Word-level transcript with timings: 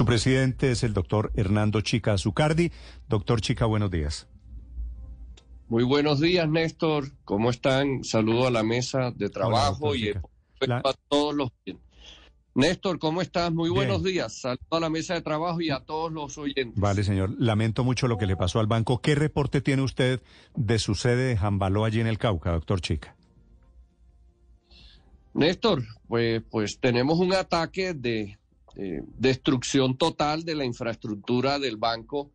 Su 0.00 0.06
presidente 0.06 0.70
es 0.70 0.82
el 0.82 0.94
doctor 0.94 1.30
Hernando 1.34 1.82
Chica 1.82 2.14
Azucardi. 2.14 2.72
Doctor 3.06 3.42
Chica, 3.42 3.66
buenos 3.66 3.90
días. 3.90 4.28
Muy 5.68 5.84
buenos 5.84 6.20
días, 6.20 6.48
Néstor. 6.48 7.10
¿Cómo 7.26 7.50
están? 7.50 8.02
Saludo 8.02 8.46
a 8.46 8.50
la 8.50 8.62
mesa 8.62 9.10
de 9.10 9.28
trabajo 9.28 9.94
y 9.94 10.08
a 10.08 10.22
todos 11.10 11.34
los 11.34 11.50
Néstor, 12.54 12.98
¿cómo 12.98 13.20
estás? 13.20 13.52
Muy 13.52 13.68
buenos 13.68 14.02
días. 14.02 14.40
Saludo 14.40 14.64
a 14.70 14.80
la 14.80 14.88
mesa 14.88 15.12
de 15.12 15.20
trabajo 15.20 15.60
y 15.60 15.68
a 15.68 15.80
todos 15.80 16.10
los 16.10 16.38
oyentes. 16.38 16.80
Vale, 16.80 17.04
señor. 17.04 17.34
Lamento 17.38 17.84
mucho 17.84 18.08
lo 18.08 18.16
que 18.16 18.24
le 18.24 18.38
pasó 18.38 18.58
al 18.58 18.68
banco. 18.68 19.02
¿Qué 19.02 19.14
reporte 19.14 19.60
tiene 19.60 19.82
usted 19.82 20.22
de 20.56 20.78
su 20.78 20.94
sede 20.94 21.24
de 21.24 21.36
Jambaló 21.36 21.84
allí 21.84 22.00
en 22.00 22.06
el 22.06 22.16
Cauca, 22.16 22.52
doctor 22.52 22.80
Chica? 22.80 23.16
Néstor, 25.34 25.82
pues, 26.08 26.42
pues 26.50 26.80
tenemos 26.80 27.18
un 27.18 27.34
ataque 27.34 27.92
de 27.92 28.39
destrucción 28.74 29.96
total 29.96 30.44
de 30.44 30.54
la 30.54 30.64
infraestructura 30.64 31.58
del 31.58 31.76
banco 31.76 32.30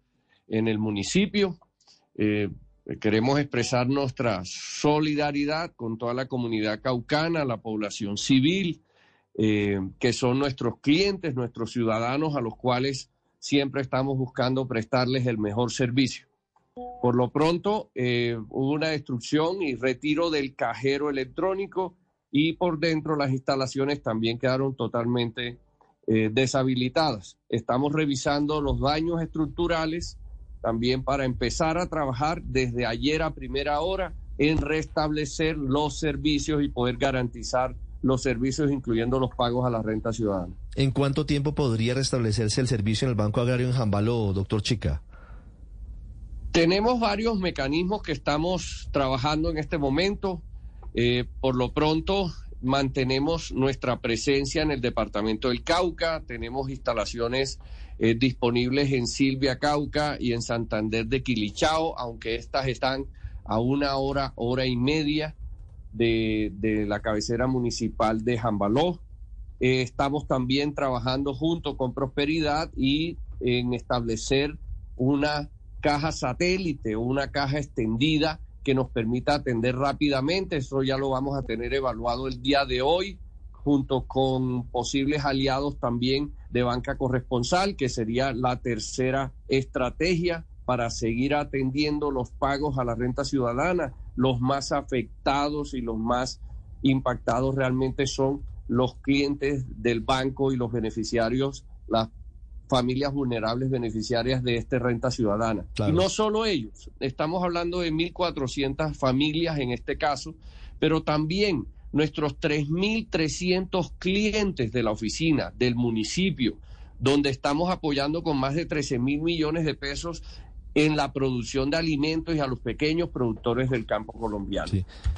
en 0.47 0.67
el 0.67 0.77
municipio. 0.77 1.57
Eh, 2.15 2.49
queremos 2.99 3.39
expresar 3.39 3.87
nuestra 3.87 4.41
solidaridad 4.45 5.71
con 5.75 5.97
toda 5.97 6.13
la 6.13 6.27
comunidad 6.27 6.81
caucana, 6.81 7.45
la 7.45 7.57
población 7.57 8.17
civil, 8.17 8.81
eh, 9.37 9.79
que 9.99 10.13
son 10.13 10.39
nuestros 10.39 10.79
clientes, 10.79 11.35
nuestros 11.35 11.71
ciudadanos 11.71 12.35
a 12.35 12.41
los 12.41 12.55
cuales 12.55 13.09
siempre 13.39 13.81
estamos 13.81 14.17
buscando 14.17 14.67
prestarles 14.67 15.25
el 15.27 15.37
mejor 15.37 15.71
servicio. 15.71 16.27
Por 17.01 17.15
lo 17.15 17.31
pronto, 17.31 17.89
eh, 17.95 18.37
hubo 18.49 18.71
una 18.71 18.89
destrucción 18.89 19.61
y 19.61 19.75
retiro 19.75 20.29
del 20.29 20.55
cajero 20.55 21.09
electrónico 21.09 21.95
y 22.31 22.53
por 22.53 22.79
dentro 22.79 23.15
las 23.15 23.31
instalaciones 23.31 24.01
también 24.03 24.37
quedaron 24.37 24.75
totalmente 24.75 25.57
eh, 26.07 26.29
deshabilitadas. 26.31 27.37
Estamos 27.49 27.93
revisando 27.93 28.61
los 28.61 28.79
daños 28.79 29.21
estructurales 29.21 30.17
también 30.61 31.03
para 31.03 31.25
empezar 31.25 31.77
a 31.77 31.87
trabajar 31.87 32.41
desde 32.43 32.85
ayer 32.85 33.21
a 33.21 33.33
primera 33.33 33.81
hora 33.81 34.13
en 34.37 34.57
restablecer 34.57 35.57
los 35.57 35.99
servicios 35.99 36.63
y 36.63 36.69
poder 36.69 36.97
garantizar 36.97 37.75
los 38.01 38.21
servicios, 38.21 38.71
incluyendo 38.71 39.19
los 39.19 39.31
pagos 39.35 39.65
a 39.65 39.69
la 39.69 39.81
renta 39.81 40.13
ciudadana. 40.13 40.53
¿En 40.75 40.91
cuánto 40.91 41.25
tiempo 41.25 41.55
podría 41.55 41.93
restablecerse 41.95 42.61
el 42.61 42.67
servicio 42.67 43.07
en 43.07 43.09
el 43.09 43.15
Banco 43.15 43.41
Agrario 43.41 43.67
en 43.67 43.73
Jambalo, 43.73 44.33
doctor 44.33 44.61
Chica? 44.61 45.01
Tenemos 46.51 46.99
varios 46.99 47.39
mecanismos 47.39 48.01
que 48.01 48.11
estamos 48.11 48.89
trabajando 48.91 49.49
en 49.49 49.57
este 49.57 49.77
momento. 49.77 50.41
Eh, 50.93 51.25
por 51.41 51.55
lo 51.55 51.73
pronto, 51.73 52.31
mantenemos 52.61 53.51
nuestra 53.51 53.99
presencia 53.99 54.61
en 54.61 54.71
el 54.71 54.81
departamento 54.81 55.49
del 55.49 55.63
Cauca, 55.63 56.23
tenemos 56.25 56.69
instalaciones 56.69 57.59
eh, 57.99 58.15
disponibles 58.15 58.91
en 58.91 59.07
Silvia 59.07 59.57
Cauca 59.57 60.17
y 60.19 60.33
en 60.33 60.41
Santander 60.41 61.07
de 61.07 61.23
Quilichao, 61.23 61.97
aunque 61.97 62.35
estas 62.35 62.67
están 62.67 63.05
a 63.45 63.59
una 63.59 63.95
hora, 63.95 64.33
hora 64.35 64.65
y 64.65 64.75
media 64.75 65.35
de, 65.93 66.51
la 66.87 66.99
cabecera 66.99 67.47
municipal 67.47 68.23
de 68.25 68.37
Jambaló. 68.37 68.99
Eh, 69.59 69.81
estamos 69.81 70.27
también 70.27 70.73
trabajando 70.73 71.33
junto 71.33 71.77
con 71.77 71.93
Prosperidad 71.93 72.71
y 72.75 73.17
en 73.39 73.73
establecer 73.73 74.57
una 74.97 75.49
caja 75.79 76.11
satélite, 76.11 76.95
una 76.95 77.31
caja 77.31 77.59
extendida 77.59 78.41
que 78.65 78.75
nos 78.75 78.89
permita 78.89 79.35
atender 79.35 79.77
rápidamente. 79.77 80.57
Eso 80.57 80.83
ya 80.83 80.97
lo 80.97 81.11
vamos 81.11 81.37
a 81.37 81.43
tener 81.43 81.73
evaluado 81.73 82.27
el 82.27 82.41
día 82.41 82.65
de 82.65 82.81
hoy, 82.81 83.19
junto 83.51 84.05
con 84.05 84.69
posibles 84.71 85.23
aliados 85.23 85.79
también 85.79 86.33
de 86.49 86.63
banca 86.63 86.97
corresponsal, 86.97 87.77
que 87.77 87.87
sería 87.87 88.33
la 88.33 88.59
tercera 88.59 89.31
estrategia 89.47 90.45
para 90.65 90.89
seguir 90.89 91.35
atendiendo 91.35 92.11
los 92.11 92.31
pagos 92.31 92.77
a 92.77 92.83
la 92.83 92.95
renta 92.95 93.23
ciudadana 93.23 93.93
los 94.15 94.39
más 94.39 94.71
afectados 94.71 95.73
y 95.73 95.81
los 95.81 95.97
más 95.97 96.41
impactados 96.81 97.55
realmente 97.55 98.07
son 98.07 98.43
los 98.67 98.95
clientes 98.95 99.65
del 99.81 99.99
banco 100.01 100.51
y 100.51 100.55
los 100.55 100.71
beneficiarios, 100.71 101.65
las 101.87 102.09
familias 102.67 103.13
vulnerables 103.13 103.69
beneficiarias 103.69 104.43
de 104.43 104.57
esta 104.57 104.79
renta 104.79 105.11
ciudadana. 105.11 105.65
Y 105.87 105.91
no 105.91 106.09
solo 106.09 106.45
ellos, 106.45 106.89
estamos 106.99 107.43
hablando 107.43 107.79
de 107.79 107.91
1.400 107.91 108.95
familias 108.95 109.59
en 109.59 109.71
este 109.71 109.97
caso, 109.97 110.35
pero 110.79 111.03
también 111.03 111.67
nuestros 111.91 112.39
3.300 112.39 113.91
clientes 113.97 114.71
de 114.71 114.83
la 114.83 114.91
oficina, 114.91 115.53
del 115.57 115.75
municipio, 115.75 116.57
donde 116.99 117.29
estamos 117.29 117.71
apoyando 117.71 118.23
con 118.23 118.37
más 118.37 118.55
de 118.55 118.65
13 118.65 118.99
mil 118.99 119.21
millones 119.21 119.65
de 119.65 119.75
pesos 119.75 120.23
en 120.73 120.97
la 120.97 121.13
producción 121.13 121.69
de 121.69 121.77
alimentos 121.77 122.35
y 122.35 122.39
a 122.39 122.47
los 122.47 122.59
pequeños 122.59 123.09
productores 123.09 123.69
del 123.69 123.85
campo 123.85 124.11
colombiano. 124.11 124.71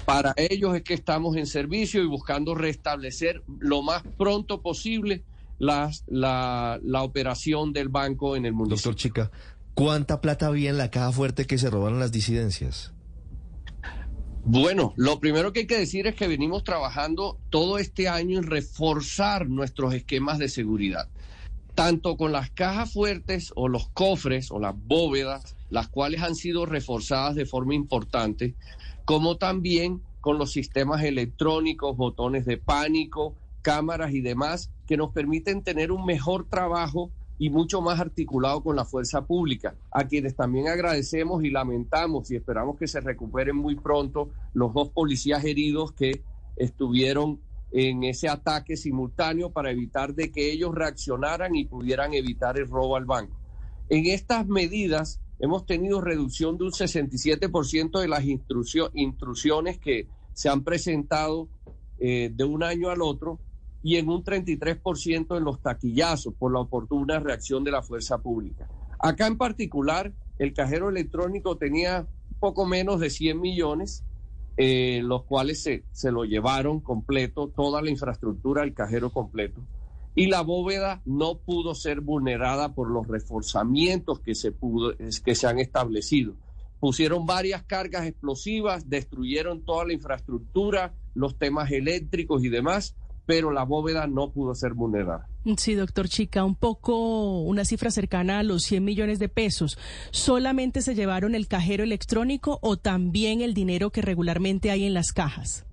Para 0.05 0.35
ellos 0.37 0.75
es 0.75 0.83
que 0.83 0.93
estamos 0.93 1.35
en 1.35 1.47
servicio 1.47 2.03
y 2.03 2.05
buscando 2.05 2.53
restablecer 2.53 3.41
lo 3.59 3.81
más 3.81 4.03
pronto 4.17 4.61
posible 4.61 5.23
la, 5.59 5.91
la, 6.07 7.03
operación 7.03 7.73
del 7.73 7.89
banco 7.89 8.35
en 8.35 8.45
el 8.45 8.53
mundo. 8.53 8.75
Doctor 8.75 8.95
Chica, 8.95 9.31
¿cuánta 9.73 10.21
plata 10.21 10.47
había 10.47 10.69
en 10.69 10.77
la 10.77 10.91
caja 10.91 11.11
fuerte 11.11 11.45
que 11.45 11.57
se 11.57 11.69
robaron 11.69 11.99
las 11.99 12.11
disidencias? 12.11 12.93
Bueno, 14.45 14.93
lo 14.95 15.19
primero 15.19 15.51
que 15.51 15.61
hay 15.61 15.67
que 15.67 15.77
decir 15.77 16.07
es 16.07 16.15
que 16.15 16.27
venimos 16.27 16.63
trabajando 16.63 17.37
todo 17.49 17.77
este 17.79 18.07
año 18.07 18.37
en 18.37 18.43
reforzar 18.43 19.49
nuestros 19.49 19.93
esquemas 19.93 20.39
de 20.39 20.47
seguridad 20.47 21.09
tanto 21.77 22.17
con 22.17 22.31
las 22.31 22.49
cajas 22.49 22.91
fuertes 22.91 23.53
o 23.55 23.67
los 23.67 23.87
cofres 23.89 24.49
o 24.49 24.59
las 24.59 24.73
bóvedas, 24.75 25.55
las 25.69 25.87
cuales 25.87 26.23
han 26.23 26.33
sido 26.33 26.65
reforzadas 26.65 27.35
de 27.35 27.45
forma 27.45 27.75
importante, 27.75 28.55
como 29.05 29.37
también 29.37 30.01
con 30.19 30.39
los 30.39 30.51
sistemas 30.51 31.03
electrónicos, 31.03 31.95
botones 31.95 32.47
de 32.47 32.57
pánico, 32.57 33.35
cámaras 33.61 34.11
y 34.13 34.21
demás, 34.21 34.71
que 34.87 34.97
nos 34.97 35.11
permiten 35.11 35.61
tener 35.61 35.91
un 35.91 36.05
mejor 36.05 36.47
trabajo 36.49 37.11
y 37.39 37.49
mucho 37.49 37.81
más 37.81 37.99
articulado 37.99 38.63
con 38.63 38.75
la 38.75 38.85
fuerza 38.85 39.25
pública, 39.25 39.75
a 39.91 40.07
quienes 40.07 40.35
también 40.35 40.67
agradecemos 40.67 41.43
y 41.43 41.51
lamentamos 41.51 42.31
y 42.31 42.35
esperamos 42.35 42.77
que 42.77 42.87
se 42.87 42.99
recuperen 42.99 43.55
muy 43.55 43.75
pronto 43.75 44.29
los 44.53 44.73
dos 44.73 44.89
policías 44.89 45.43
heridos 45.45 45.91
que 45.91 46.23
estuvieron 46.55 47.39
en 47.71 48.03
ese 48.03 48.29
ataque 48.29 48.77
simultáneo 48.77 49.51
para 49.51 49.71
evitar 49.71 50.15
de 50.15 50.31
que 50.31 50.51
ellos 50.51 50.73
reaccionaran 50.73 51.55
y 51.55 51.65
pudieran 51.65 52.13
evitar 52.13 52.57
el 52.57 52.67
robo 52.67 52.95
al 52.95 53.05
banco. 53.05 53.37
En 53.89 54.05
estas 54.07 54.47
medidas 54.47 55.19
hemos 55.39 55.65
tenido 55.65 56.01
reducción 56.01 56.57
de 56.57 56.63
un 56.63 56.71
67% 56.71 57.99
de 57.99 58.07
las 58.07 58.23
intrusiones 58.93 59.77
que 59.77 60.07
se 60.33 60.49
han 60.49 60.63
presentado 60.63 61.49
eh, 61.99 62.31
de 62.33 62.43
un 62.43 62.63
año 62.63 62.89
al 62.89 63.01
otro 63.01 63.39
y 63.87 63.95
en 63.95 64.09
un 64.09 64.21
33% 64.21 65.37
en 65.37 65.43
los 65.45 65.61
taquillazos 65.61 66.33
por 66.33 66.51
la 66.51 66.59
oportuna 66.59 67.19
reacción 67.19 67.63
de 67.63 67.71
la 67.71 67.81
fuerza 67.81 68.17
pública. 68.17 68.67
Acá 68.99 69.27
en 69.27 69.37
particular, 69.37 70.11
el 70.39 70.53
cajero 70.53 70.89
electrónico 70.89 71.55
tenía 71.55 72.05
poco 72.41 72.65
menos 72.65 72.99
de 72.99 73.09
100 73.09 73.39
millones 73.39 74.03
eh, 74.59 75.01
los 75.03 75.23
cuales 75.23 75.63
se, 75.63 75.85
se 75.93 76.11
lo 76.11 76.25
llevaron 76.25 76.81
completo, 76.81 77.47
toda 77.55 77.81
la 77.81 77.89
infraestructura, 77.89 78.63
el 78.63 78.73
cajero 78.73 79.09
completo. 79.09 79.61
Y 80.15 80.25
la 80.25 80.41
bóveda 80.41 81.01
no 81.05 81.37
pudo 81.37 81.75
ser 81.75 82.01
vulnerada 82.01 82.73
por 82.73 82.89
los 82.89 83.07
reforzamientos 83.07 84.19
que 84.19 84.35
se, 84.35 84.51
pudo, 84.51 84.95
que 85.23 85.35
se 85.35 85.47
han 85.47 85.59
establecido. 85.59 86.33
Pusieron 86.81 87.25
varias 87.25 87.63
cargas 87.63 88.05
explosivas, 88.05 88.89
destruyeron 88.89 89.63
toda 89.63 89.85
la 89.85 89.93
infraestructura, 89.93 90.93
los 91.13 91.37
temas 91.37 91.71
eléctricos 91.71 92.43
y 92.43 92.49
demás, 92.49 92.97
pero 93.27 93.51
la 93.51 93.63
bóveda 93.63 94.07
no 94.07 94.31
pudo 94.31 94.55
ser 94.55 94.73
vulnerada. 94.73 95.27
Sí, 95.57 95.75
doctor 95.75 96.09
Chica, 96.09 96.43
un 96.43 96.55
poco 96.55 97.41
una 97.41 97.65
cifra 97.65 97.91
cercana 97.91 98.39
a 98.39 98.43
los 98.43 98.63
100 98.63 98.83
millones 98.83 99.19
de 99.19 99.29
pesos. 99.29 99.77
¿Solamente 100.11 100.81
se 100.81 100.95
llevaron 100.95 101.35
el 101.35 101.47
cajero 101.47 101.83
electrónico 101.83 102.57
o 102.61 102.77
también 102.77 103.41
el 103.41 103.53
dinero 103.53 103.91
que 103.91 104.01
regularmente 104.01 104.71
hay 104.71 104.85
en 104.85 104.93
las 104.93 105.11
cajas? 105.11 105.66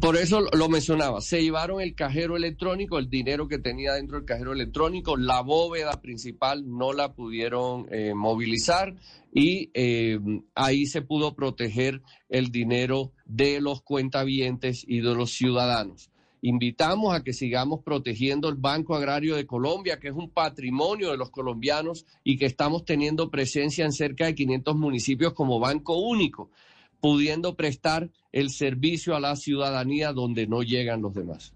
Por 0.00 0.16
eso 0.16 0.42
lo 0.52 0.68
mencionaba, 0.68 1.20
se 1.20 1.42
llevaron 1.42 1.80
el 1.80 1.94
cajero 1.94 2.36
electrónico, 2.36 2.98
el 2.98 3.08
dinero 3.08 3.48
que 3.48 3.58
tenía 3.58 3.94
dentro 3.94 4.18
del 4.18 4.26
cajero 4.26 4.52
electrónico, 4.52 5.16
la 5.16 5.40
bóveda 5.40 6.00
principal 6.02 6.64
no 6.66 6.92
la 6.92 7.14
pudieron 7.14 7.86
eh, 7.90 8.12
movilizar 8.14 8.94
y 9.32 9.70
eh, 9.72 10.18
ahí 10.54 10.86
se 10.86 11.00
pudo 11.00 11.34
proteger 11.34 12.02
el 12.28 12.50
dinero 12.50 13.12
de 13.24 13.60
los 13.60 13.80
cuentavientes 13.82 14.84
y 14.86 15.00
de 15.00 15.14
los 15.14 15.32
ciudadanos. 15.32 16.10
Invitamos 16.40 17.14
a 17.14 17.24
que 17.24 17.32
sigamos 17.32 17.80
protegiendo 17.82 18.48
el 18.48 18.54
Banco 18.54 18.94
Agrario 18.94 19.34
de 19.34 19.46
Colombia, 19.46 19.98
que 19.98 20.08
es 20.08 20.14
un 20.14 20.30
patrimonio 20.30 21.10
de 21.10 21.16
los 21.16 21.30
colombianos 21.30 22.06
y 22.22 22.36
que 22.36 22.46
estamos 22.46 22.84
teniendo 22.84 23.30
presencia 23.30 23.84
en 23.84 23.92
cerca 23.92 24.26
de 24.26 24.36
500 24.36 24.76
municipios 24.76 25.32
como 25.32 25.58
banco 25.58 25.98
único 25.98 26.50
pudiendo 27.00 27.54
prestar 27.54 28.10
el 28.32 28.50
servicio 28.50 29.14
a 29.14 29.20
la 29.20 29.36
ciudadanía 29.36 30.12
donde 30.12 30.46
no 30.46 30.62
llegan 30.62 31.02
los 31.02 31.14
demás. 31.14 31.52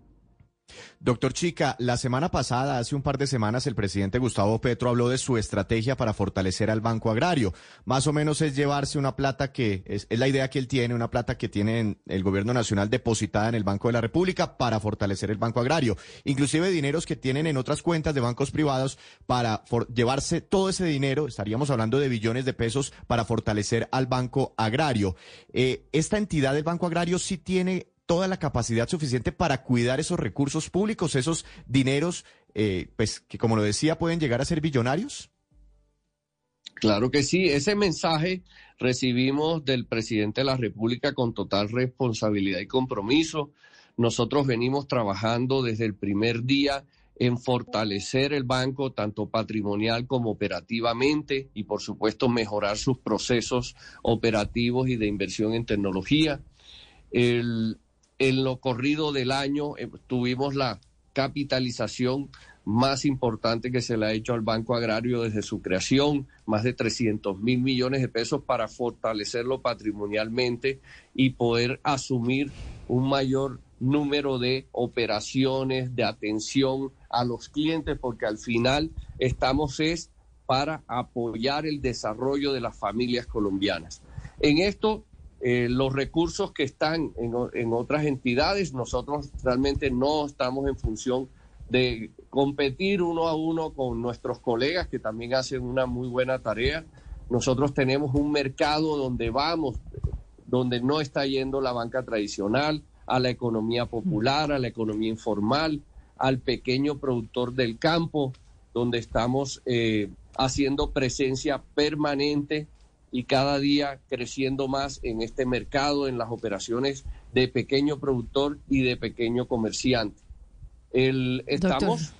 Doctor 1.00 1.32
Chica, 1.32 1.76
la 1.78 1.96
semana 1.96 2.30
pasada, 2.30 2.78
hace 2.78 2.94
un 2.94 3.02
par 3.02 3.18
de 3.18 3.26
semanas, 3.26 3.66
el 3.66 3.74
presidente 3.74 4.18
Gustavo 4.18 4.60
Petro 4.60 4.90
habló 4.90 5.08
de 5.08 5.18
su 5.18 5.36
estrategia 5.38 5.96
para 5.96 6.14
fortalecer 6.14 6.70
al 6.70 6.80
Banco 6.80 7.10
Agrario. 7.10 7.52
Más 7.84 8.06
o 8.06 8.12
menos 8.12 8.40
es 8.40 8.54
llevarse 8.54 8.98
una 8.98 9.16
plata 9.16 9.52
que 9.52 9.82
es, 9.86 10.06
la 10.10 10.28
idea 10.28 10.50
que 10.50 10.58
él 10.58 10.68
tiene, 10.68 10.94
una 10.94 11.10
plata 11.10 11.36
que 11.36 11.48
tiene 11.48 11.98
el 12.06 12.22
gobierno 12.22 12.54
nacional 12.54 12.90
depositada 12.90 13.48
en 13.48 13.54
el 13.54 13.64
Banco 13.64 13.88
de 13.88 13.94
la 13.94 14.00
República 14.00 14.56
para 14.56 14.80
fortalecer 14.80 15.30
el 15.30 15.38
Banco 15.38 15.60
Agrario. 15.60 15.96
Inclusive 16.24 16.70
dineros 16.70 17.06
que 17.06 17.16
tienen 17.16 17.46
en 17.46 17.56
otras 17.56 17.82
cuentas 17.82 18.14
de 18.14 18.20
bancos 18.20 18.50
privados 18.50 18.98
para 19.26 19.64
llevarse 19.94 20.40
todo 20.40 20.68
ese 20.68 20.84
dinero, 20.84 21.26
estaríamos 21.26 21.70
hablando 21.70 21.98
de 21.98 22.08
billones 22.08 22.44
de 22.44 22.52
pesos 22.52 22.92
para 23.06 23.24
fortalecer 23.24 23.88
al 23.92 24.06
Banco 24.06 24.54
Agrario. 24.56 25.16
Eh, 25.52 25.86
esta 25.92 26.18
entidad 26.18 26.54
del 26.54 26.64
Banco 26.64 26.86
Agrario 26.86 27.18
sí 27.18 27.38
tiene 27.38 27.91
toda 28.12 28.28
la 28.28 28.38
capacidad 28.38 28.86
suficiente 28.90 29.32
para 29.32 29.62
cuidar 29.62 29.98
esos 29.98 30.20
recursos 30.20 30.68
públicos, 30.68 31.14
esos 31.14 31.46
dineros, 31.66 32.26
eh, 32.54 32.90
pues 32.94 33.20
que 33.20 33.38
como 33.38 33.56
lo 33.56 33.62
decía, 33.62 33.98
pueden 33.98 34.20
llegar 34.20 34.42
a 34.42 34.44
ser 34.44 34.60
billonarios? 34.60 35.30
Claro 36.74 37.10
que 37.10 37.22
sí, 37.22 37.46
ese 37.46 37.74
mensaje 37.74 38.42
recibimos 38.78 39.64
del 39.64 39.86
presidente 39.86 40.42
de 40.42 40.44
la 40.44 40.58
República 40.58 41.14
con 41.14 41.32
total 41.32 41.70
responsabilidad 41.70 42.60
y 42.60 42.66
compromiso. 42.66 43.52
Nosotros 43.96 44.46
venimos 44.46 44.88
trabajando 44.88 45.62
desde 45.62 45.86
el 45.86 45.94
primer 45.94 46.44
día 46.44 46.84
en 47.16 47.38
fortalecer 47.38 48.34
el 48.34 48.44
banco 48.44 48.92
tanto 48.92 49.30
patrimonial 49.30 50.06
como 50.06 50.32
operativamente 50.32 51.48
y 51.54 51.62
por 51.62 51.80
supuesto 51.80 52.28
mejorar 52.28 52.76
sus 52.76 52.98
procesos 52.98 53.74
operativos 54.02 54.90
y 54.90 54.96
de 54.96 55.06
inversión 55.06 55.54
en 55.54 55.64
tecnología. 55.64 56.42
El, 57.10 57.78
en 58.22 58.44
lo 58.44 58.58
corrido 58.58 59.10
del 59.10 59.32
año 59.32 59.76
eh, 59.76 59.90
tuvimos 60.06 60.54
la 60.54 60.80
capitalización 61.12 62.30
más 62.64 63.04
importante 63.04 63.72
que 63.72 63.80
se 63.80 63.96
le 63.96 64.06
ha 64.06 64.12
hecho 64.12 64.32
al 64.32 64.42
Banco 64.42 64.76
Agrario 64.76 65.22
desde 65.22 65.42
su 65.42 65.60
creación, 65.60 66.28
más 66.46 66.62
de 66.62 66.72
300 66.72 67.40
mil 67.40 67.60
millones 67.60 68.00
de 68.00 68.08
pesos 68.08 68.44
para 68.44 68.68
fortalecerlo 68.68 69.60
patrimonialmente 69.60 70.80
y 71.14 71.30
poder 71.30 71.80
asumir 71.82 72.52
un 72.86 73.08
mayor 73.08 73.60
número 73.80 74.38
de 74.38 74.68
operaciones, 74.70 75.96
de 75.96 76.04
atención 76.04 76.92
a 77.10 77.24
los 77.24 77.48
clientes, 77.48 77.98
porque 78.00 78.26
al 78.26 78.38
final 78.38 78.92
estamos 79.18 79.80
es 79.80 80.12
para 80.46 80.84
apoyar 80.86 81.66
el 81.66 81.82
desarrollo 81.82 82.52
de 82.52 82.60
las 82.60 82.78
familias 82.78 83.26
colombianas. 83.26 84.00
En 84.38 84.58
esto 84.58 85.04
eh, 85.44 85.66
los 85.68 85.92
recursos 85.92 86.52
que 86.52 86.62
están 86.62 87.12
en, 87.16 87.72
otras 87.72 88.04
entidades, 88.04 88.72
nosotros 88.74 89.30
realmente 89.42 89.90
no 89.90 90.24
estamos 90.24 90.68
en 90.68 90.76
función 90.76 91.28
de 91.68 92.12
competir 92.30 93.02
uno 93.02 93.26
a 93.26 93.34
uno 93.34 93.70
con 93.70 94.00
nuestros 94.00 94.38
colegas 94.38 94.86
que 94.86 95.00
también 95.00 95.34
hacen 95.34 95.62
una 95.62 95.86
muy 95.86 96.06
buena 96.06 96.38
tarea. 96.38 96.84
Nosotros 97.28 97.74
tenemos 97.74 98.14
un 98.14 98.30
mercado 98.30 98.96
donde 98.96 99.30
vamos, 99.30 99.80
donde 100.46 100.80
no 100.80 101.00
está 101.00 101.26
yendo 101.26 101.60
la 101.60 101.72
banca 101.72 102.04
tradicional, 102.04 102.84
a 103.06 103.18
la 103.18 103.30
economía 103.30 103.86
popular, 103.86 104.52
a 104.52 104.60
la 104.60 104.68
economía 104.68 105.08
informal, 105.08 105.82
al 106.18 106.38
pequeño 106.38 106.98
productor 106.98 107.52
del 107.52 107.80
campo, 107.80 108.32
donde 108.72 108.98
estamos 108.98 109.60
eh, 109.66 110.08
haciendo 110.38 110.90
presencia 110.90 111.60
permanente 111.74 112.68
y 113.12 113.24
cada 113.24 113.58
día 113.58 114.00
creciendo 114.08 114.66
más 114.66 114.98
en 115.02 115.20
este 115.20 115.44
mercado, 115.44 116.08
en 116.08 116.16
las 116.16 116.30
operaciones 116.30 117.04
de 117.32 117.46
pequeño 117.46 118.00
productor 118.00 118.58
y 118.68 118.82
de 118.82 118.96
pequeño 118.96 119.46
comerciante. 119.46 120.20
El, 120.90 121.44
estamos 121.46 122.14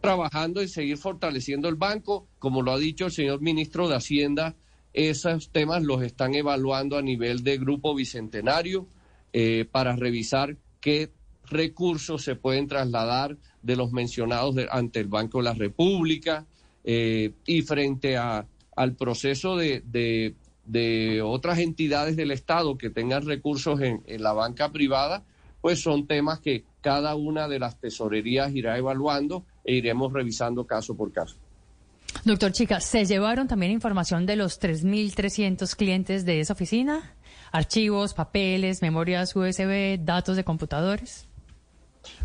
trabajando 0.00 0.60
en 0.60 0.68
seguir 0.68 0.98
fortaleciendo 0.98 1.68
el 1.68 1.74
banco, 1.74 2.28
como 2.38 2.62
lo 2.62 2.72
ha 2.72 2.78
dicho 2.78 3.06
el 3.06 3.12
señor 3.12 3.40
ministro 3.40 3.88
de 3.88 3.96
Hacienda, 3.96 4.54
esos 4.92 5.50
temas 5.50 5.82
los 5.82 6.02
están 6.02 6.34
evaluando 6.34 6.98
a 6.98 7.02
nivel 7.02 7.42
de 7.42 7.58
grupo 7.58 7.94
bicentenario 7.94 8.86
eh, 9.32 9.66
para 9.70 9.96
revisar 9.96 10.56
qué 10.80 11.10
recursos 11.46 12.22
se 12.22 12.36
pueden 12.36 12.66
trasladar 12.66 13.36
de 13.62 13.76
los 13.76 13.92
mencionados 13.92 14.56
ante 14.70 15.00
el 15.00 15.08
Banco 15.08 15.38
de 15.38 15.44
la 15.44 15.54
República 15.54 16.46
eh, 16.84 17.32
y 17.46 17.62
frente 17.62 18.16
a 18.16 18.46
al 18.80 18.94
proceso 18.94 19.56
de, 19.56 19.82
de, 20.64 21.22
otras 21.22 21.58
entidades 21.58 22.16
del 22.16 22.30
Estado 22.30 22.78
que 22.78 22.88
tengan 22.88 23.26
recursos 23.26 23.78
en, 23.82 24.02
en 24.06 24.22
la 24.22 24.32
banca 24.32 24.72
privada, 24.72 25.22
pues 25.60 25.82
son 25.82 26.06
temas 26.06 26.40
que 26.40 26.64
cada 26.80 27.14
una 27.14 27.46
de 27.46 27.58
las 27.58 27.78
tesorerías 27.78 28.54
irá 28.54 28.78
evaluando 28.78 29.44
e 29.64 29.74
iremos 29.74 30.10
revisando 30.14 30.66
caso 30.66 30.96
por 30.96 31.12
caso. 31.12 31.36
Doctor 32.24 32.52
Chica, 32.52 32.80
¿se 32.80 33.04
llevaron 33.04 33.48
también 33.48 33.70
información 33.70 34.24
de 34.24 34.36
los 34.36 34.58
3.300 34.58 35.76
clientes 35.76 36.24
de 36.24 36.40
esa 36.40 36.54
oficina? 36.54 37.14
¿Archivos, 37.52 38.14
papeles, 38.14 38.80
memorias 38.80 39.36
USB, 39.36 39.98
datos 40.02 40.36
de 40.36 40.44
computadores? 40.44 41.28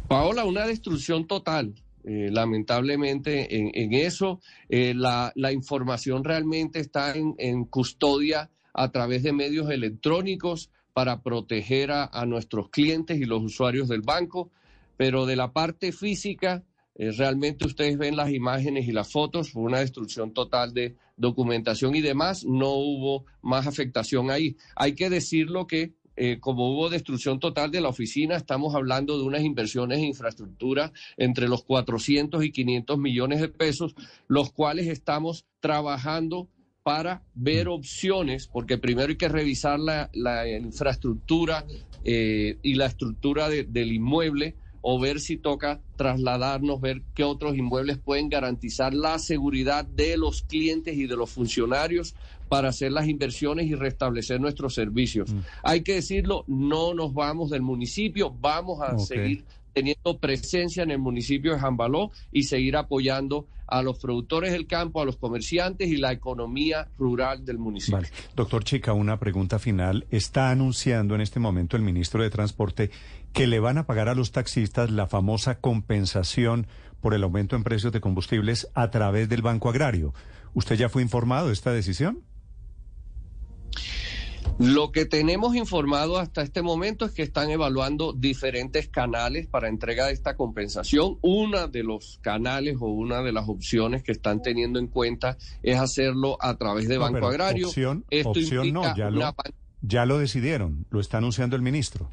Paola, 0.08 0.46
una 0.46 0.66
destrucción 0.66 1.28
total. 1.28 1.76
Eh, 2.08 2.30
lamentablemente 2.32 3.48
en, 3.58 3.94
eso. 3.94 4.40
Eh, 4.70 4.94
la, 4.94 5.34
información 5.52 6.24
realmente 6.24 6.80
está 6.80 7.16
en, 7.16 7.66
custodia 7.66 8.52
a 8.76 8.92
través 8.92 9.24
de 9.24 9.34
medios 9.34 9.72
electrónicos 9.72 10.70
para 10.94 11.24
proteger 11.24 11.90
a, 11.92 12.26
nuestros 12.28 12.70
clientes 12.70 13.20
y 13.20 13.26
los 13.26 13.42
usuarios 13.42 13.90
del 13.90 14.02
banco, 14.02 14.52
pero 14.98 15.26
de 15.26 15.36
la 15.36 15.52
parte 15.52 15.92
física, 15.92 16.64
eh, 16.94 17.10
realmente 17.10 17.66
ustedes 17.66 17.98
ven 17.98 18.16
las 18.16 18.32
imágenes 18.32 18.88
y 18.88 18.92
las 18.92 19.12
fotos, 19.12 19.52
fue 19.52 19.64
una 19.64 19.80
destrucción 19.80 20.32
total 20.32 20.76
de 20.76 20.96
documentación 21.18 21.96
y 21.96 22.02
demás, 22.02 22.46
no 22.46 22.70
hubo 22.70 23.26
más 23.42 23.66
afectación 23.66 24.30
ahí. 24.30 24.56
Hay 24.76 24.94
que 24.94 25.10
decirlo 25.10 25.66
que 25.66 25.94
eh, 26.18 26.40
como 26.40 26.72
hubo 26.72 26.90
destrucción 26.90 27.40
total 27.40 27.72
de 27.72 27.82
la 27.82 27.90
oficina, 27.90 28.36
estamos 28.36 28.76
hablando 28.76 29.18
de 29.18 29.24
unas 29.24 29.44
inversiones 29.44 30.00
en 30.00 30.06
infraestructura 30.06 30.92
entre 31.18 31.48
los 31.48 31.64
400 31.64 32.44
y 32.44 32.52
500 32.52 32.98
millones 32.98 33.42
de 33.42 33.50
pesos, 33.50 33.96
los 34.28 34.52
cuales 34.52 34.88
estamos 34.88 35.46
trabajando 35.60 36.48
para 36.84 37.24
ver 37.34 37.68
opciones, 37.68 38.48
porque 38.48 38.78
primero 38.78 39.10
hay 39.10 39.18
que 39.18 39.28
revisar 39.28 39.80
la, 39.80 40.10
infraestructura 40.48 41.66
eh, 42.04 42.60
y 42.62 42.76
la 42.76 42.86
estructura 42.86 43.50
del 43.50 43.92
inmueble 43.92 44.56
o 44.88 45.00
ver 45.00 45.20
si 45.20 45.38
toca 45.38 45.82
trasladarnos, 45.96 46.80
ver 46.80 47.02
qué 47.16 47.24
otros 47.24 47.58
inmuebles 47.58 47.98
pueden 47.98 48.30
garantizar 48.30 48.94
la 48.94 49.18
seguridad 49.18 49.84
de 49.84 50.16
los 50.16 50.44
clientes 50.44 50.96
y 50.96 51.08
de 51.08 51.16
los 51.16 51.32
funcionarios 51.32 52.14
para 52.50 52.70
hacer 52.70 52.92
las 52.92 53.08
inversiones 53.08 53.66
y 53.68 53.76
restablecer 53.76 54.40
nuestros 54.40 54.74
servicios. 54.74 55.34
Mm. 55.34 55.40
Hay 55.64 55.82
que 55.82 55.96
decirlo, 55.96 56.44
no 56.48 56.94
nos 56.94 57.14
vamos 57.14 57.50
del 57.50 57.62
municipio, 57.62 58.36
vamos 58.40 58.82
a 58.82 58.98
seguir 59.00 59.46
teniendo 59.74 60.18
presencia 60.20 60.84
en 60.84 60.92
el 60.92 61.00
municipio 61.00 61.54
de 61.54 61.60
Jambaló 61.60 62.12
y 62.32 62.44
seguir 62.44 62.78
apoyando 62.78 63.46
a 63.68 63.82
los 63.82 64.00
productores 64.00 64.54
del 64.54 64.68
campo, 64.68 65.02
a 65.02 65.06
los 65.06 65.18
comerciantes 65.18 65.90
y 65.90 65.98
la 65.98 66.14
economía 66.14 66.88
rural 66.98 67.46
del 67.46 67.58
municipio. 67.58 68.00
Doctor 68.36 68.64
Chica, 68.64 68.94
una 68.94 69.20
pregunta 69.20 69.60
final. 69.60 70.06
Está 70.12 70.50
anunciando 70.50 71.14
en 71.16 71.22
este 71.22 71.40
momento 71.40 71.76
el 71.76 71.84
ministro 71.84 72.24
de 72.24 72.30
Transporte 72.30 72.90
que 73.34 73.48
le 73.48 73.60
van 73.60 73.78
a 73.78 73.86
pagar 73.86 74.08
a 74.08 74.16
los 74.16 74.32
taxistas 74.32 74.92
la 74.92 75.08
famosa 75.08 75.60
compensación 75.60 76.68
por 77.02 77.14
el 77.14 77.24
aumento 77.24 77.56
en 77.56 77.64
precios 77.64 77.92
de 77.92 78.02
combustibles 78.02 78.70
a 78.76 78.90
través 78.92 79.28
del 79.28 79.42
Banco 79.42 79.70
Agrario. 79.70 80.14
¿Usted 80.54 80.78
ya 80.78 80.88
fue 80.88 81.02
informado 81.02 81.48
de 81.48 81.54
esta 81.54 81.74
decisión? 81.74 82.24
Lo 84.58 84.94
que 84.94 85.06
tenemos 85.06 85.54
informado 85.56 86.18
hasta 86.18 86.42
este 86.42 86.62
momento 86.62 87.06
es 87.06 87.12
que 87.12 87.24
están 87.24 87.50
evaluando 87.50 88.14
diferentes 88.14 88.88
canales 88.88 89.48
para 89.48 89.68
entrega 89.68 90.08
de 90.08 90.14
esta 90.14 90.38
compensación. 90.38 91.18
Una 91.22 91.68
de 91.68 91.84
los 91.84 92.20
canales 92.22 92.78
o 92.80 92.86
una 92.86 93.22
de 93.22 93.34
las 93.34 93.50
opciones 93.50 94.02
que 94.02 94.14
están 94.14 94.42
teniendo 94.42 94.80
en 94.80 94.88
cuenta 94.88 95.38
es 95.62 95.78
hacerlo 95.78 96.38
a 96.40 96.56
través 96.56 96.88
de 96.88 96.98
Banco 96.98 97.28
Agrario. 97.28 97.68
Opción, 97.68 98.06
opción 98.24 98.72
no, 98.72 98.96
ya 98.96 99.10
lo, 99.10 99.36
ya 99.82 100.06
lo 100.06 100.20
decidieron, 100.20 100.86
lo 100.90 101.02
está 101.02 101.18
anunciando 101.18 101.58
el 101.58 101.62
ministro. 101.62 102.10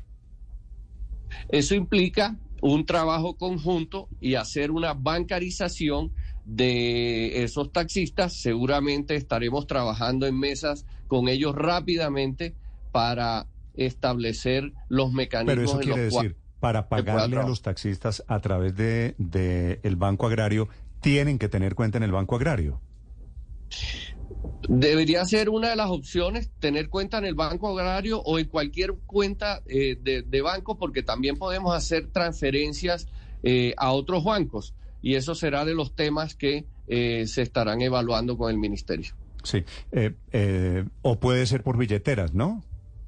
Eso 1.49 1.77
implica 1.77 2.37
un 2.61 2.87
trabajo 2.87 3.37
conjunto 3.37 4.09
y 4.21 4.35
hacer 4.35 4.73
una 4.73 4.95
bancarización 4.95 6.13
de 6.45 7.45
esos 7.45 7.73
taxistas. 7.73 8.35
Seguramente 8.35 9.15
estaremos 9.15 9.67
trabajando 9.67 10.27
en 10.27 10.39
mesas 10.39 10.87
con 11.13 11.29
ellos 11.29 11.55
rápidamente 11.55 12.55
para 12.91 13.47
establecer 13.75 14.73
los 14.89 15.13
mecanismos. 15.13 15.55
Pero 15.55 15.63
eso 15.63 15.79
quiere 15.79 16.05
decir, 16.05 16.37
para 16.59 16.89
pagarle 16.89 17.37
a 17.37 17.47
los 17.47 17.61
taxistas 17.61 18.25
a 18.29 18.41
través 18.41 18.75
de, 18.77 19.15
de 19.19 19.79
el 19.83 19.97
Banco 19.97 20.27
Agrario, 20.27 20.71
tienen 21.03 21.39
que 21.39 21.51
tener 21.51 21.75
cuenta 21.75 21.99
en 21.99 22.05
el 22.05 22.13
Banco 22.13 22.37
Agrario. 22.37 22.81
Debería 24.71 25.23
ser 25.27 25.51
una 25.51 25.69
de 25.69 25.77
las 25.77 25.91
opciones 25.91 26.49
tener 26.61 26.89
cuenta 26.89 27.19
en 27.19 27.27
el 27.27 27.35
banco 27.35 27.79
agrario 27.79 28.23
o 28.23 28.39
en 28.39 28.47
cualquier 28.47 28.95
cuenta 29.05 29.61
eh, 29.67 29.99
de, 30.01 30.41
banco 30.41 30.79
porque 30.79 31.03
también 31.03 31.37
podemos 31.37 31.77
hacer 31.77 32.07
transferencias 32.07 33.07
eh, 33.43 33.75
a 33.77 33.93
otros 33.93 34.25
bancos. 34.25 34.73
Y 35.03 35.17
eso 35.17 35.35
será 35.35 35.67
de 35.67 35.75
los 35.75 35.95
temas 35.95 36.35
que 36.35 36.65
eh, 36.89 37.27
se 37.27 37.43
estarán 37.43 37.83
evaluando 37.83 38.39
con 38.39 38.51
el 38.51 38.57
ministerio. 38.57 39.13
Sí, 39.43 39.65
o 41.03 41.21
puede 41.21 41.47
ser 41.47 41.63
por 41.63 41.77
billeteras, 41.77 42.35
¿no? 42.35 42.63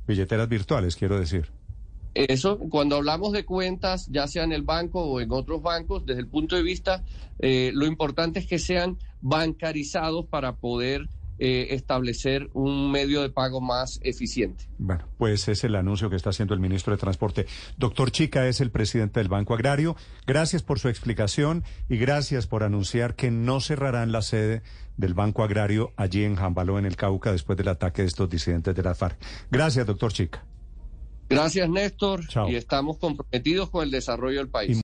Billeteras 0.07 0.49
virtuales, 0.49 0.97
quiero 0.97 1.19
decir. 1.19 1.51
Eso, 2.15 2.59
cuando 2.59 2.97
hablamos 2.97 3.33
de 3.33 3.45
cuentas, 3.45 4.07
ya 4.09 4.29
sea 4.29 4.45
en 4.45 4.53
el 4.53 4.63
banco 4.63 5.03
o 5.03 5.21
en 5.21 5.33
otros 5.33 5.63
bancos, 5.63 6.07
desde 6.07 6.21
el 6.21 6.29
punto 6.29 6.55
de 6.55 6.63
vista, 6.63 7.03
eh, 7.41 7.73
lo 7.75 7.87
importante 7.87 8.39
es 8.39 8.47
que 8.47 8.61
sean 8.61 8.99
bancarizados 9.21 10.27
para 10.27 10.55
poder 10.55 11.09
eh, 11.39 11.69
establecer 11.71 12.49
un 12.53 12.91
medio 12.91 13.23
de 13.23 13.31
pago 13.31 13.61
más 13.61 14.01
eficiente. 14.03 14.69
Bueno, 14.79 15.05
pues 15.19 15.49
es 15.49 15.65
el 15.65 15.75
anuncio 15.75 16.11
que 16.11 16.17
está 16.17 16.31
haciendo 16.31 16.55
el 16.55 16.61
ministro 16.61 16.93
de 16.93 16.99
Transporte. 16.99 17.47
Doctor 17.77 18.11
Chica 18.11 18.47
es 18.47 18.61
el 18.61 18.71
presidente 18.71 19.21
del 19.21 19.29
Banco 19.29 19.55
Agrario. 19.55 19.97
Gracias 20.27 20.63
por 20.63 20.79
su 20.79 20.89
explicación 20.89 21.65
y 21.89 21.97
gracias 21.97 22.47
por 22.47 22.63
anunciar 22.63 23.17
que 23.17 23.31
no 23.31 23.61
cerrarán 23.61 24.13
la 24.13 24.23
sede 24.23 24.63
del 24.97 25.15
Banco 25.15 25.43
Agrario 25.43 25.93
allí 25.97 26.25
en 26.25 26.37
Jambaló, 26.37 26.79
en 26.79 26.87
el 26.87 26.97
Cauca, 26.97 27.33
después 27.33 27.59
del 27.59 27.69
ataque 27.69 28.03
de 28.03 28.09
estos 28.09 28.31
disidentes 28.31 28.75
de 28.75 28.83
la 28.83 28.95
FARC. 28.95 29.19
Gracias, 29.51 29.87
doctor 29.87 30.13
Chica. 30.13 30.45
Gracias, 31.29 31.69
Néstor. 31.69 32.21
Y 32.49 32.55
estamos 32.55 32.99
comprometidos 32.99 33.71
con 33.71 33.83
el 33.83 33.91
desarrollo 33.91 34.39
del 34.39 34.49
país. 34.49 34.71